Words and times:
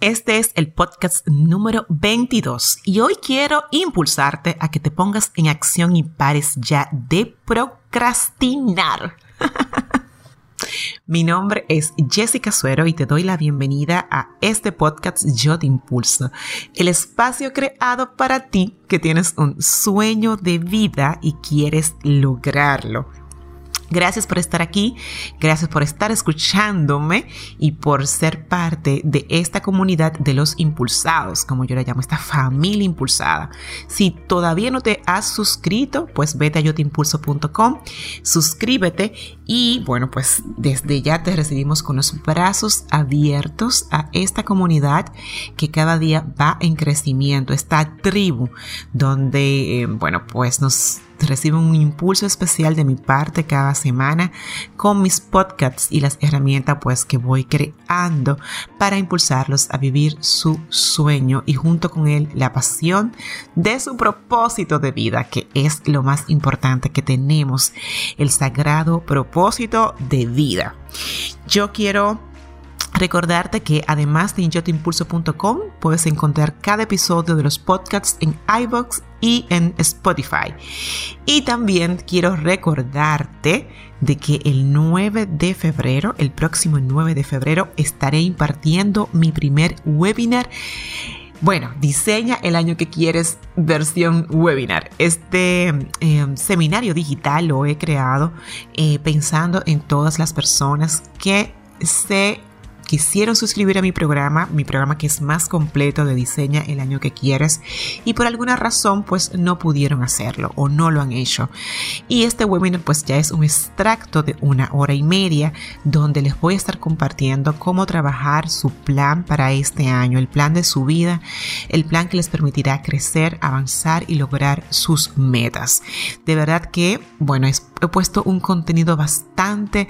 Este 0.00 0.38
es 0.38 0.52
el 0.54 0.72
podcast 0.72 1.26
número 1.26 1.84
22 1.88 2.78
y 2.84 3.00
hoy 3.00 3.16
quiero 3.16 3.64
impulsarte 3.72 4.56
a 4.60 4.70
que 4.70 4.78
te 4.78 4.92
pongas 4.92 5.32
en 5.34 5.48
acción 5.48 5.96
y 5.96 6.04
pares 6.04 6.54
ya 6.54 6.88
de 6.92 7.34
procrastinar. 7.44 9.16
Mi 11.06 11.24
nombre 11.24 11.64
es 11.68 11.94
Jessica 12.08 12.52
Suero 12.52 12.86
y 12.86 12.92
te 12.92 13.06
doy 13.06 13.24
la 13.24 13.36
bienvenida 13.36 14.06
a 14.08 14.36
este 14.40 14.70
podcast 14.70 15.26
Yo 15.34 15.58
te 15.58 15.66
Impulso, 15.66 16.30
el 16.76 16.86
espacio 16.86 17.52
creado 17.52 18.14
para 18.14 18.50
ti 18.50 18.76
que 18.86 19.00
tienes 19.00 19.34
un 19.36 19.60
sueño 19.60 20.36
de 20.36 20.58
vida 20.58 21.18
y 21.22 21.32
quieres 21.34 21.96
lograrlo. 22.04 23.10
Gracias 23.90 24.26
por 24.26 24.38
estar 24.38 24.60
aquí, 24.60 24.96
gracias 25.40 25.70
por 25.70 25.82
estar 25.82 26.10
escuchándome 26.10 27.26
y 27.58 27.72
por 27.72 28.06
ser 28.06 28.46
parte 28.46 29.00
de 29.02 29.26
esta 29.30 29.62
comunidad 29.62 30.12
de 30.12 30.34
los 30.34 30.54
impulsados, 30.58 31.46
como 31.46 31.64
yo 31.64 31.74
la 31.74 31.82
llamo, 31.82 32.00
esta 32.00 32.18
familia 32.18 32.84
impulsada. 32.84 33.50
Si 33.86 34.10
todavía 34.10 34.70
no 34.70 34.82
te 34.82 35.02
has 35.06 35.28
suscrito, 35.28 36.06
pues 36.06 36.36
vete 36.36 36.58
a 36.58 36.62
yotimpulso.com, 36.62 37.78
suscríbete 38.22 39.14
y 39.46 39.82
bueno, 39.86 40.10
pues 40.10 40.42
desde 40.58 41.00
ya 41.00 41.22
te 41.22 41.34
recibimos 41.34 41.82
con 41.82 41.96
los 41.96 42.22
brazos 42.22 42.84
abiertos 42.90 43.86
a 43.90 44.10
esta 44.12 44.42
comunidad 44.42 45.12
que 45.56 45.70
cada 45.70 45.98
día 45.98 46.26
va 46.38 46.58
en 46.60 46.76
crecimiento, 46.76 47.54
esta 47.54 47.96
tribu 48.02 48.50
donde, 48.92 49.80
eh, 49.80 49.86
bueno, 49.86 50.26
pues 50.26 50.60
nos 50.60 51.00
recibe 51.26 51.56
un 51.56 51.74
impulso 51.74 52.26
especial 52.26 52.76
de 52.76 52.84
mi 52.84 52.94
parte 52.94 53.44
cada 53.44 53.74
semana 53.74 54.32
con 54.76 55.02
mis 55.02 55.20
podcasts 55.20 55.88
y 55.90 56.00
las 56.00 56.18
herramientas 56.20 56.78
pues 56.80 57.04
que 57.04 57.18
voy 57.18 57.44
creando 57.44 58.38
para 58.78 58.98
impulsarlos 58.98 59.68
a 59.70 59.78
vivir 59.78 60.16
su 60.20 60.60
sueño 60.68 61.42
y 61.46 61.54
junto 61.54 61.90
con 61.90 62.08
él 62.08 62.28
la 62.34 62.52
pasión 62.52 63.14
de 63.54 63.80
su 63.80 63.96
propósito 63.96 64.78
de 64.78 64.92
vida 64.92 65.24
que 65.24 65.48
es 65.54 65.82
lo 65.86 66.02
más 66.02 66.24
importante 66.28 66.90
que 66.90 67.02
tenemos 67.02 67.72
el 68.16 68.30
sagrado 68.30 69.00
propósito 69.00 69.94
de 69.98 70.26
vida. 70.26 70.74
Yo 71.46 71.72
quiero 71.72 72.27
Recordarte 72.98 73.60
que 73.60 73.84
además 73.86 74.34
de 74.34 74.42
inyotimpulso.com 74.42 75.58
puedes 75.78 76.06
encontrar 76.06 76.58
cada 76.60 76.82
episodio 76.82 77.36
de 77.36 77.44
los 77.44 77.56
podcasts 77.56 78.16
en 78.18 78.36
iBox 78.62 79.04
y 79.20 79.46
en 79.50 79.72
Spotify. 79.78 80.52
Y 81.24 81.42
también 81.42 82.02
quiero 82.04 82.34
recordarte 82.34 83.68
de 84.00 84.16
que 84.16 84.40
el 84.44 84.72
9 84.72 85.26
de 85.26 85.54
febrero, 85.54 86.16
el 86.18 86.32
próximo 86.32 86.80
9 86.80 87.14
de 87.14 87.22
febrero, 87.22 87.68
estaré 87.76 88.20
impartiendo 88.20 89.08
mi 89.12 89.30
primer 89.30 89.76
webinar. 89.84 90.50
Bueno, 91.40 91.70
diseña 91.80 92.40
el 92.42 92.56
año 92.56 92.76
que 92.76 92.88
quieres 92.88 93.38
versión 93.54 94.26
webinar. 94.28 94.90
Este 94.98 95.68
em, 96.00 96.36
seminario 96.36 96.94
digital 96.94 97.46
lo 97.46 97.64
he 97.64 97.78
creado 97.78 98.32
eh, 98.74 98.98
pensando 98.98 99.62
en 99.66 99.78
todas 99.78 100.18
las 100.18 100.32
personas 100.32 101.04
que 101.16 101.54
se 101.80 102.40
quisieron 102.88 103.36
suscribir 103.36 103.76
a 103.78 103.82
mi 103.82 103.92
programa, 103.92 104.48
mi 104.50 104.64
programa 104.64 104.96
que 104.96 105.06
es 105.06 105.20
más 105.20 105.46
completo 105.46 106.06
de 106.06 106.14
diseña 106.14 106.62
el 106.62 106.80
año 106.80 107.00
que 107.00 107.12
quieres 107.12 107.60
y 108.06 108.14
por 108.14 108.26
alguna 108.26 108.56
razón 108.56 109.04
pues 109.04 109.34
no 109.34 109.58
pudieron 109.58 110.02
hacerlo 110.02 110.52
o 110.56 110.70
no 110.70 110.90
lo 110.90 111.02
han 111.02 111.12
hecho. 111.12 111.50
Y 112.08 112.24
este 112.24 112.46
webinar 112.46 112.80
pues 112.80 113.04
ya 113.04 113.18
es 113.18 113.30
un 113.30 113.44
extracto 113.44 114.22
de 114.22 114.36
una 114.40 114.70
hora 114.72 114.94
y 114.94 115.02
media 115.02 115.52
donde 115.84 116.22
les 116.22 116.40
voy 116.40 116.54
a 116.54 116.56
estar 116.56 116.80
compartiendo 116.80 117.58
cómo 117.58 117.84
trabajar 117.84 118.48
su 118.48 118.70
plan 118.70 119.22
para 119.22 119.52
este 119.52 119.88
año, 119.88 120.18
el 120.18 120.26
plan 120.26 120.54
de 120.54 120.64
su 120.64 120.86
vida, 120.86 121.20
el 121.68 121.84
plan 121.84 122.08
que 122.08 122.16
les 122.16 122.30
permitirá 122.30 122.80
crecer, 122.80 123.38
avanzar 123.42 124.04
y 124.08 124.14
lograr 124.14 124.64
sus 124.70 125.18
metas. 125.18 125.82
De 126.24 126.34
verdad 126.34 126.70
que, 126.70 127.00
bueno, 127.18 127.46
he 127.86 127.88
puesto 127.88 128.22
un 128.24 128.40
contenido 128.40 128.96
bastante 128.96 129.88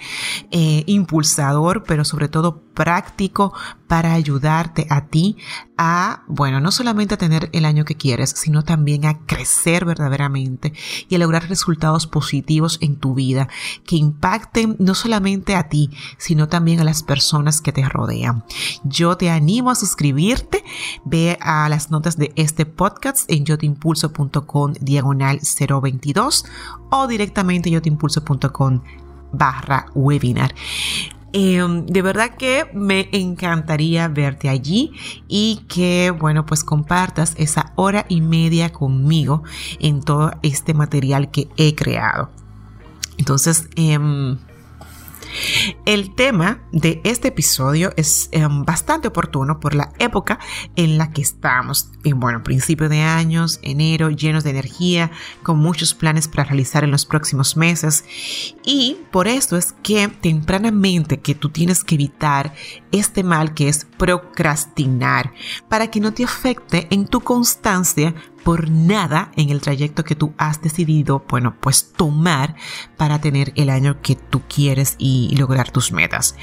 eh, 0.50 0.84
impulsador, 0.86 1.84
pero 1.84 2.04
sobre 2.04 2.28
todo 2.28 2.62
práctico 2.78 3.52
para 3.88 4.12
ayudarte 4.12 4.86
a 4.88 5.06
ti 5.06 5.36
a, 5.76 6.22
bueno, 6.28 6.60
no 6.60 6.70
solamente 6.70 7.14
a 7.14 7.18
tener 7.18 7.48
el 7.52 7.64
año 7.64 7.84
que 7.84 7.96
quieres, 7.96 8.30
sino 8.30 8.62
también 8.62 9.04
a 9.04 9.18
crecer 9.26 9.84
verdaderamente 9.84 10.72
y 11.08 11.14
a 11.14 11.18
lograr 11.18 11.48
resultados 11.48 12.06
positivos 12.06 12.78
en 12.80 12.96
tu 12.96 13.14
vida 13.14 13.48
que 13.84 13.96
impacten 13.96 14.76
no 14.78 14.94
solamente 14.94 15.56
a 15.56 15.68
ti, 15.68 15.90
sino 16.18 16.48
también 16.48 16.80
a 16.80 16.84
las 16.84 17.02
personas 17.02 17.60
que 17.60 17.72
te 17.72 17.88
rodean. 17.88 18.44
Yo 18.84 19.16
te 19.16 19.30
animo 19.30 19.70
a 19.70 19.74
suscribirte, 19.74 20.62
ve 21.04 21.38
a 21.40 21.68
las 21.68 21.90
notas 21.90 22.16
de 22.16 22.32
este 22.36 22.66
podcast 22.66 23.30
en 23.30 23.44
yotimpulso.com 23.44 24.74
diagonal 24.80 25.40
022 25.82 26.44
o 26.90 27.06
directamente 27.06 27.70
yotimpulso.com 27.78 28.82
barra 29.32 29.86
webinar. 29.94 30.54
Em, 31.32 31.84
de 31.84 32.00
verdad 32.00 32.36
que 32.36 32.70
me 32.72 33.08
encantaría 33.12 34.08
verte 34.08 34.48
allí 34.48 34.92
y 35.28 35.64
que, 35.68 36.10
bueno, 36.10 36.46
pues 36.46 36.64
compartas 36.64 37.34
esa 37.36 37.72
hora 37.76 38.06
y 38.08 38.22
media 38.22 38.72
conmigo 38.72 39.42
en 39.78 40.00
todo 40.00 40.32
este 40.42 40.72
material 40.72 41.30
que 41.30 41.48
he 41.58 41.74
creado. 41.74 42.30
Entonces, 43.18 43.68
em, 43.76 44.38
el 45.84 46.14
tema 46.14 46.62
de 46.72 47.00
este 47.04 47.28
episodio 47.28 47.92
es 47.96 48.28
em, 48.32 48.64
bastante 48.64 49.08
oportuno 49.08 49.60
por 49.60 49.74
la 49.74 49.92
época 49.98 50.38
en 50.76 50.98
la 50.98 51.10
que 51.10 51.22
estamos. 51.22 51.90
En 52.04 52.20
bueno, 52.20 52.42
principio 52.42 52.88
de 52.88 53.02
años, 53.02 53.58
enero, 53.62 54.10
llenos 54.10 54.44
de 54.44 54.50
energía, 54.50 55.10
con 55.42 55.58
muchos 55.58 55.94
planes 55.94 56.28
para 56.28 56.44
realizar 56.44 56.84
en 56.84 56.90
los 56.90 57.06
próximos 57.06 57.56
meses. 57.56 58.04
Y 58.64 58.98
por 59.10 59.28
esto 59.28 59.56
es 59.56 59.72
que 59.82 60.08
tempranamente 60.08 61.20
que 61.20 61.34
tú 61.34 61.50
tienes 61.50 61.84
que 61.84 61.94
evitar 61.96 62.54
este 62.92 63.22
mal 63.22 63.54
que 63.54 63.68
es 63.68 63.86
procrastinar 63.96 65.32
para 65.68 65.90
que 65.90 66.00
no 66.00 66.12
te 66.12 66.24
afecte 66.24 66.86
en 66.90 67.06
tu 67.06 67.20
constancia 67.20 68.14
por 68.48 68.70
nada 68.70 69.30
en 69.36 69.50
el 69.50 69.60
trayecto 69.60 70.04
que 70.04 70.14
tú 70.14 70.32
has 70.38 70.62
decidido, 70.62 71.22
bueno, 71.28 71.54
pues 71.60 71.92
tomar 71.92 72.56
para 72.96 73.20
tener 73.20 73.52
el 73.56 73.68
año 73.68 74.00
que 74.00 74.14
tú 74.14 74.40
quieres 74.48 74.94
y 74.96 75.36
lograr 75.36 75.70
tus 75.70 75.92
metas. 75.92 76.34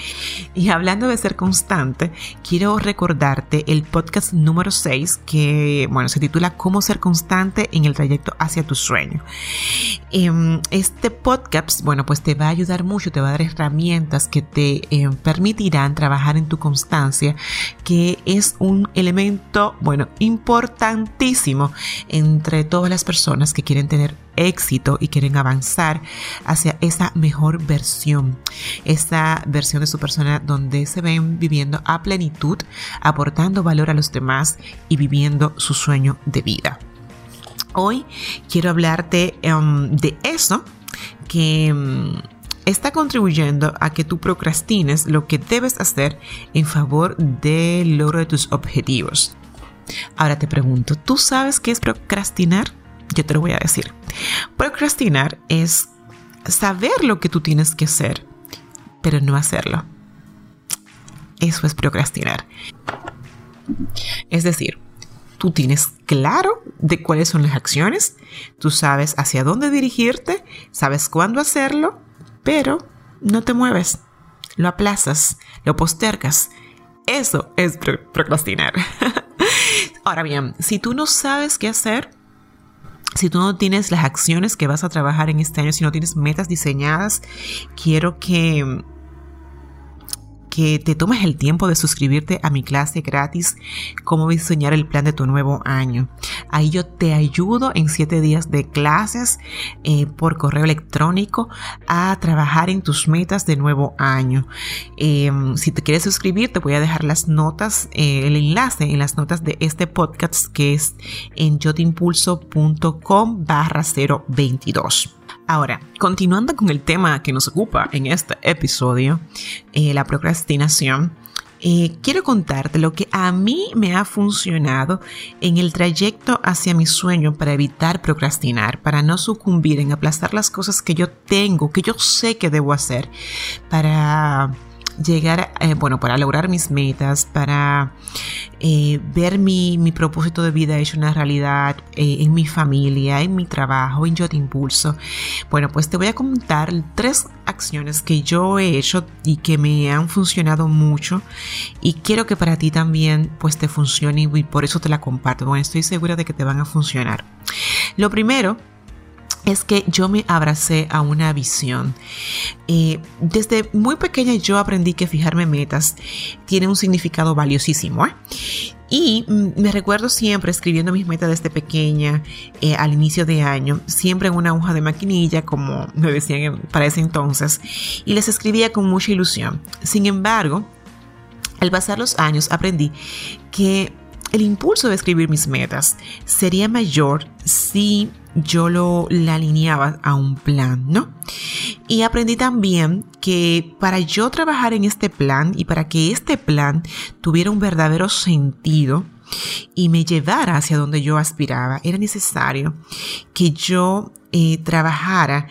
Y 0.53 0.69
hablando 0.69 1.07
de 1.07 1.17
ser 1.17 1.35
constante, 1.35 2.11
quiero 2.47 2.77
recordarte 2.77 3.63
el 3.65 3.81
podcast 3.81 4.33
número 4.33 4.69
6 4.69 5.21
que, 5.25 5.87
bueno, 5.89 6.07
se 6.07 6.19
titula 6.19 6.57
Cómo 6.57 6.83
ser 6.83 6.99
constante 6.99 7.69
en 7.71 7.85
el 7.85 7.95
trayecto 7.95 8.35
hacia 8.37 8.61
tu 8.61 8.75
sueño. 8.75 9.23
Em, 10.11 10.61
este 10.69 11.09
podcast, 11.09 11.81
bueno, 11.81 12.05
pues 12.05 12.21
te 12.21 12.35
va 12.35 12.45
a 12.45 12.49
ayudar 12.49 12.83
mucho, 12.83 13.11
te 13.11 13.19
va 13.19 13.29
a 13.29 13.31
dar 13.31 13.41
herramientas 13.41 14.27
que 14.27 14.43
te 14.43 14.83
em, 14.91 15.15
permitirán 15.15 15.95
trabajar 15.95 16.37
en 16.37 16.45
tu 16.45 16.59
constancia, 16.59 17.35
que 17.83 18.19
es 18.25 18.55
un 18.59 18.89
elemento, 18.93 19.75
bueno, 19.81 20.07
importantísimo 20.19 21.71
entre 22.09 22.63
todas 22.63 22.89
las 22.89 23.03
personas 23.03 23.53
que 23.53 23.63
quieren 23.63 23.87
tener 23.87 24.15
éxito 24.35 24.97
y 24.99 25.07
quieren 25.07 25.37
avanzar 25.37 26.01
hacia 26.45 26.77
esa 26.81 27.11
mejor 27.15 27.63
versión, 27.63 28.37
esa 28.83 29.43
versión 29.47 29.81
de 29.81 29.87
su 29.87 29.99
persona 29.99 30.39
donde 30.39 30.85
se 30.85 31.01
ven 31.01 31.39
viviendo 31.39 31.81
a 31.85 32.03
plenitud, 32.03 32.57
aportando 33.01 33.63
valor 33.63 33.89
a 33.89 33.93
los 33.93 34.11
demás 34.11 34.57
y 34.89 34.97
viviendo 34.97 35.53
su 35.57 35.73
sueño 35.73 36.17
de 36.25 36.41
vida. 36.41 36.79
Hoy 37.73 38.05
quiero 38.49 38.69
hablarte 38.69 39.37
um, 39.43 39.89
de 39.89 40.17
eso 40.23 40.63
que 41.27 41.73
um, 41.73 42.21
está 42.65 42.91
contribuyendo 42.91 43.73
a 43.79 43.91
que 43.91 44.03
tú 44.03 44.17
procrastines 44.19 45.07
lo 45.07 45.27
que 45.27 45.37
debes 45.37 45.79
hacer 45.79 46.19
en 46.53 46.65
favor 46.65 47.17
del 47.17 47.97
logro 47.97 48.19
de 48.19 48.25
tus 48.25 48.51
objetivos. 48.51 49.35
Ahora 50.15 50.39
te 50.39 50.47
pregunto, 50.47 50.95
¿tú 50.95 51.17
sabes 51.17 51.59
qué 51.59 51.71
es 51.71 51.79
procrastinar? 51.79 52.71
Yo 53.13 53.25
te 53.25 53.33
lo 53.33 53.41
voy 53.41 53.51
a 53.51 53.59
decir. 53.59 53.93
Procrastinar 54.57 55.37
es 55.49 55.89
saber 56.47 57.03
lo 57.03 57.19
que 57.19 57.29
tú 57.29 57.41
tienes 57.41 57.75
que 57.75 57.85
hacer, 57.85 58.25
pero 59.01 59.19
no 59.21 59.35
hacerlo. 59.35 59.85
Eso 61.39 61.67
es 61.67 61.75
procrastinar. 61.75 62.47
Es 64.29 64.43
decir, 64.43 64.79
tú 65.37 65.51
tienes 65.51 65.87
claro 66.05 66.63
de 66.79 67.01
cuáles 67.01 67.29
son 67.29 67.43
las 67.43 67.55
acciones, 67.55 68.15
tú 68.59 68.71
sabes 68.71 69.15
hacia 69.17 69.43
dónde 69.43 69.69
dirigirte, 69.69 70.43
sabes 70.71 71.09
cuándo 71.09 71.41
hacerlo, 71.41 71.99
pero 72.43 72.77
no 73.21 73.43
te 73.43 73.53
mueves, 73.53 73.99
lo 74.55 74.67
aplazas, 74.67 75.37
lo 75.63 75.75
postergas. 75.75 76.51
Eso 77.07 77.53
es 77.57 77.77
procrastinar. 77.77 78.73
Ahora 80.03 80.23
bien, 80.23 80.53
si 80.59 80.79
tú 80.79 80.93
no 80.93 81.05
sabes 81.05 81.57
qué 81.57 81.67
hacer, 81.67 82.09
si 83.15 83.29
tú 83.29 83.39
no 83.39 83.55
tienes 83.55 83.91
las 83.91 84.03
acciones 84.03 84.57
que 84.57 84.67
vas 84.67 84.83
a 84.83 84.89
trabajar 84.89 85.29
en 85.29 85.39
este 85.39 85.61
año, 85.61 85.71
si 85.71 85.83
no 85.83 85.91
tienes 85.91 86.15
metas 86.15 86.47
diseñadas, 86.47 87.21
quiero 87.81 88.19
que 88.19 88.83
que 90.55 90.79
te 90.79 90.95
tomes 90.95 91.21
el 91.25 91.35
tiempo 91.35 91.67
de 91.67 91.75
suscribirte 91.75 92.39
a 92.41 92.49
mi 92.49 92.63
clase 92.63 93.01
gratis, 93.01 93.57
cómo 94.05 94.29
diseñar 94.29 94.71
el 94.71 94.87
plan 94.87 95.03
de 95.03 95.11
tu 95.11 95.25
nuevo 95.25 95.61
año. 95.65 96.07
Ahí 96.49 96.69
yo 96.69 96.85
te 96.85 97.13
ayudo 97.13 97.73
en 97.75 97.89
siete 97.89 98.21
días 98.21 98.51
de 98.51 98.63
clases 98.63 99.39
eh, 99.83 100.05
por 100.05 100.37
correo 100.37 100.63
electrónico 100.63 101.49
a 101.87 102.17
trabajar 102.21 102.69
en 102.69 102.81
tus 102.81 103.09
metas 103.09 103.45
de 103.45 103.57
nuevo 103.57 103.95
año. 103.97 104.47
Em, 104.95 105.57
si 105.57 105.73
te 105.73 105.81
quieres 105.81 106.03
suscribir, 106.03 106.53
te 106.53 106.59
voy 106.59 106.73
a 106.75 106.79
dejar 106.79 107.03
las 107.03 107.27
notas, 107.27 107.89
eh, 107.91 108.25
el 108.25 108.37
enlace 108.37 108.85
en 108.85 108.99
las 108.99 109.17
notas 109.17 109.43
de 109.43 109.57
este 109.59 109.87
podcast 109.87 110.47
que 110.53 110.73
es 110.73 110.95
en 111.35 111.59
yotimpulso.com 111.59 113.45
barra 113.45 113.83
022. 114.29 115.15
Ahora, 115.47 115.79
continuando 115.99 116.55
con 116.55 116.69
el 116.69 116.81
tema 116.81 117.21
que 117.21 117.31
nos 117.31 117.47
ocupa 117.47 117.87
en 117.91 118.07
este 118.07 118.35
episodio, 118.41 119.19
eh, 119.73 119.93
la 119.93 120.03
procrastinación, 120.03 121.11
eh, 121.61 121.95
quiero 122.01 122.23
contarte 122.23 122.79
lo 122.79 122.93
que 122.93 123.07
a 123.11 123.31
mí 123.31 123.71
me 123.75 123.95
ha 123.95 124.05
funcionado 124.05 125.01
en 125.41 125.57
el 125.57 125.71
trayecto 125.71 126.39
hacia 126.43 126.73
mi 126.73 126.87
sueño 126.87 127.35
para 127.35 127.53
evitar 127.53 128.01
procrastinar, 128.01 128.81
para 128.81 129.03
no 129.03 129.17
sucumbir 129.19 129.79
en 129.79 129.91
aplazar 129.91 130.33
las 130.33 130.49
cosas 130.49 130.81
que 130.81 130.95
yo 130.95 131.09
tengo, 131.09 131.71
que 131.71 131.81
yo 131.81 131.93
sé 131.93 132.37
que 132.37 132.49
debo 132.49 132.73
hacer, 132.73 133.09
para 133.69 134.51
llegar, 135.03 135.51
eh, 135.59 135.73
bueno, 135.73 135.99
para 135.99 136.17
lograr 136.17 136.49
mis 136.49 136.71
metas, 136.71 137.25
para 137.25 137.93
eh, 138.59 138.99
ver 139.13 139.39
mi, 139.39 139.91
propósito 139.91 140.43
de 140.43 140.51
vida 140.51 140.77
hecho 140.77 140.97
una 140.97 141.13
realidad 141.13 141.77
eh, 141.95 142.17
en 142.19 142.33
mi 142.33 142.45
familia, 142.45 143.21
en 143.21 143.35
mi 143.35 143.45
trabajo, 143.45 144.05
en 144.05 144.15
Yo 144.15 144.27
Te 144.27 144.37
Impulso. 144.37 144.97
Bueno, 145.49 145.69
pues 145.69 145.89
te 145.89 145.97
voy 145.97 146.07
a 146.07 146.13
contar 146.13 146.73
tres 146.95 147.27
acciones 147.45 148.01
que 148.01 148.21
yo 148.21 148.59
he 148.59 148.77
hecho 148.77 149.05
y 149.23 149.37
que 149.37 149.57
me 149.57 149.91
han 149.91 150.09
funcionado 150.09 150.67
mucho 150.67 151.21
y 151.81 151.93
quiero 151.93 152.25
que 152.25 152.35
para 152.35 152.57
ti 152.57 152.71
también 152.71 153.31
pues 153.39 153.57
te 153.57 153.67
funcione 153.67 154.29
y 154.33 154.43
por 154.43 154.65
eso 154.65 154.79
te 154.79 154.89
la 154.89 155.01
comparto. 155.01 155.45
Bueno, 155.45 155.61
estoy 155.61 155.83
segura 155.83 156.15
de 156.15 156.25
que 156.25 156.33
te 156.33 156.43
van 156.43 156.59
a 156.59 156.65
funcionar. 156.65 157.23
Lo 157.97 158.09
primero 158.09 158.57
es 159.45 159.63
que 159.63 159.83
yo 159.87 160.09
me 160.09 160.25
abracé 160.27 160.87
a 160.89 161.01
una 161.01 161.31
visión. 161.33 161.93
Eh, 162.67 162.99
desde 163.21 163.69
muy 163.73 163.95
pequeña 163.95 164.33
yo 164.35 164.57
aprendí 164.57 164.93
que 164.93 165.07
fijarme 165.07 165.45
metas 165.45 165.95
tiene 166.45 166.67
un 166.67 166.75
significado 166.75 167.35
valiosísimo. 167.35 168.05
¿eh? 168.05 168.15
Y 168.89 169.25
mm, 169.27 169.61
me 169.61 169.71
recuerdo 169.71 170.09
siempre 170.09 170.51
escribiendo 170.51 170.91
mis 170.91 171.07
metas 171.07 171.29
desde 171.29 171.49
pequeña, 171.49 172.23
eh, 172.61 172.75
al 172.75 172.93
inicio 172.93 173.25
de 173.25 173.41
año, 173.41 173.81
siempre 173.85 174.27
en 174.27 174.35
una 174.35 174.53
hoja 174.53 174.73
de 174.73 174.81
maquinilla, 174.81 175.43
como 175.43 175.87
me 175.95 176.11
decían 176.11 176.59
para 176.71 176.85
ese 176.85 177.01
entonces, 177.01 177.61
y 178.05 178.13
les 178.13 178.27
escribía 178.27 178.71
con 178.71 178.85
mucha 178.85 179.11
ilusión. 179.11 179.61
Sin 179.83 180.05
embargo, 180.05 180.65
al 181.59 181.71
pasar 181.71 181.99
los 181.99 182.17
años 182.19 182.51
aprendí 182.51 182.91
que 183.51 183.91
el 184.31 184.41
impulso 184.41 184.89
de 184.89 184.95
escribir 184.95 185.29
mis 185.29 185.47
metas 185.47 185.97
sería 186.25 186.67
mayor 186.67 187.27
si 187.43 188.09
yo 188.35 188.69
lo 188.69 189.07
alineaba 189.09 189.99
a 190.03 190.15
un 190.15 190.35
plan, 190.35 190.85
¿no? 190.87 191.13
Y 191.87 192.01
aprendí 192.01 192.35
también 192.35 193.05
que 193.21 193.75
para 193.79 193.99
yo 193.99 194.29
trabajar 194.29 194.73
en 194.73 194.83
este 194.83 195.09
plan 195.09 195.53
y 195.55 195.65
para 195.65 195.87
que 195.87 196.11
este 196.11 196.37
plan 196.37 196.83
tuviera 197.21 197.49
un 197.49 197.59
verdadero 197.59 198.09
sentido 198.09 199.05
y 199.73 199.89
me 199.89 200.05
llevara 200.05 200.57
hacia 200.57 200.77
donde 200.77 201.01
yo 201.01 201.17
aspiraba, 201.17 201.79
era 201.83 201.97
necesario 201.97 202.73
que 203.33 203.51
yo 203.51 204.11
eh, 204.31 204.57
trabajara 204.59 205.47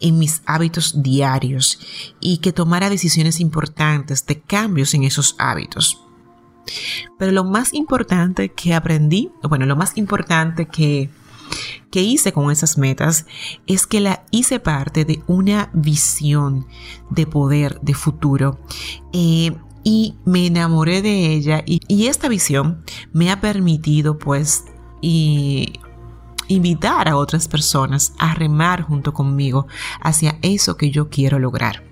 en 0.00 0.18
mis 0.18 0.42
hábitos 0.46 1.02
diarios 1.02 1.80
y 2.20 2.38
que 2.38 2.52
tomara 2.52 2.88
decisiones 2.88 3.40
importantes 3.40 4.24
de 4.26 4.40
cambios 4.40 4.94
en 4.94 5.02
esos 5.04 5.34
hábitos. 5.38 6.07
Pero 7.18 7.32
lo 7.32 7.44
más 7.44 7.74
importante 7.74 8.50
que 8.50 8.74
aprendí, 8.74 9.30
bueno, 9.42 9.66
lo 9.66 9.76
más 9.76 9.96
importante 9.96 10.66
que, 10.66 11.10
que 11.90 12.02
hice 12.02 12.32
con 12.32 12.50
esas 12.50 12.78
metas 12.78 13.26
es 13.66 13.86
que 13.86 14.00
la 14.00 14.24
hice 14.30 14.60
parte 14.60 15.04
de 15.04 15.22
una 15.26 15.70
visión 15.72 16.66
de 17.10 17.26
poder, 17.26 17.80
de 17.80 17.94
futuro. 17.94 18.58
Eh, 19.12 19.52
y 19.84 20.16
me 20.26 20.46
enamoré 20.46 21.00
de 21.00 21.32
ella 21.32 21.62
y, 21.64 22.06
esta 22.08 22.28
visión 22.28 22.84
me 23.12 23.30
ha 23.30 23.40
permitido 23.40 24.18
pues 24.18 24.64
invitar 26.46 27.08
a 27.08 27.16
otras 27.16 27.48
personas 27.48 28.12
a 28.18 28.34
remar 28.34 28.82
junto 28.82 29.14
conmigo 29.14 29.66
hacia 30.02 30.38
eso 30.42 30.76
que 30.76 30.90
yo 30.90 31.08
quiero 31.08 31.38
lograr. 31.38 31.87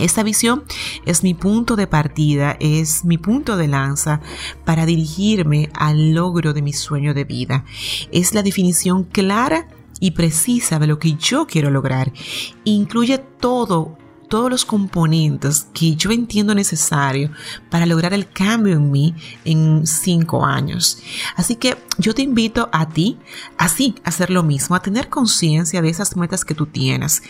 Esta 0.00 0.22
visión 0.22 0.64
es 1.04 1.22
mi 1.22 1.34
punto 1.34 1.76
de 1.76 1.86
partida, 1.86 2.56
es 2.58 3.04
mi 3.04 3.18
punto 3.18 3.56
de 3.56 3.68
lanza 3.68 4.20
para 4.64 4.86
dirigirme 4.86 5.70
al 5.74 6.12
logro 6.12 6.52
de 6.52 6.62
mi 6.62 6.72
sueño 6.72 7.14
de 7.14 7.24
vida. 7.24 7.64
Es 8.10 8.34
la 8.34 8.42
definición 8.42 9.04
clara 9.04 9.68
y 10.00 10.12
precisa 10.12 10.78
de 10.78 10.86
lo 10.86 10.98
que 10.98 11.14
yo 11.14 11.46
quiero 11.46 11.70
lograr. 11.70 12.12
Incluye 12.64 13.18
todo 13.18 13.98
todos 14.30 14.48
los 14.48 14.64
componentes 14.64 15.66
que 15.74 15.96
yo 15.96 16.12
entiendo 16.12 16.54
necesario 16.54 17.32
para 17.68 17.84
lograr 17.84 18.14
el 18.14 18.30
cambio 18.30 18.74
en 18.74 18.90
mí 18.90 19.14
en 19.44 19.86
cinco 19.86 20.46
años. 20.46 21.02
Así 21.36 21.56
que 21.56 21.76
yo 21.98 22.14
te 22.14 22.22
invito 22.22 22.70
a 22.72 22.88
ti, 22.88 23.18
así, 23.58 23.96
a 24.04 24.08
hacer 24.08 24.30
lo 24.30 24.44
mismo, 24.44 24.76
a 24.76 24.82
tener 24.82 25.08
conciencia 25.08 25.82
de 25.82 25.90
esas 25.90 26.16
metas 26.16 26.44
que 26.44 26.54
tú 26.54 26.66
tienes, 26.66 27.22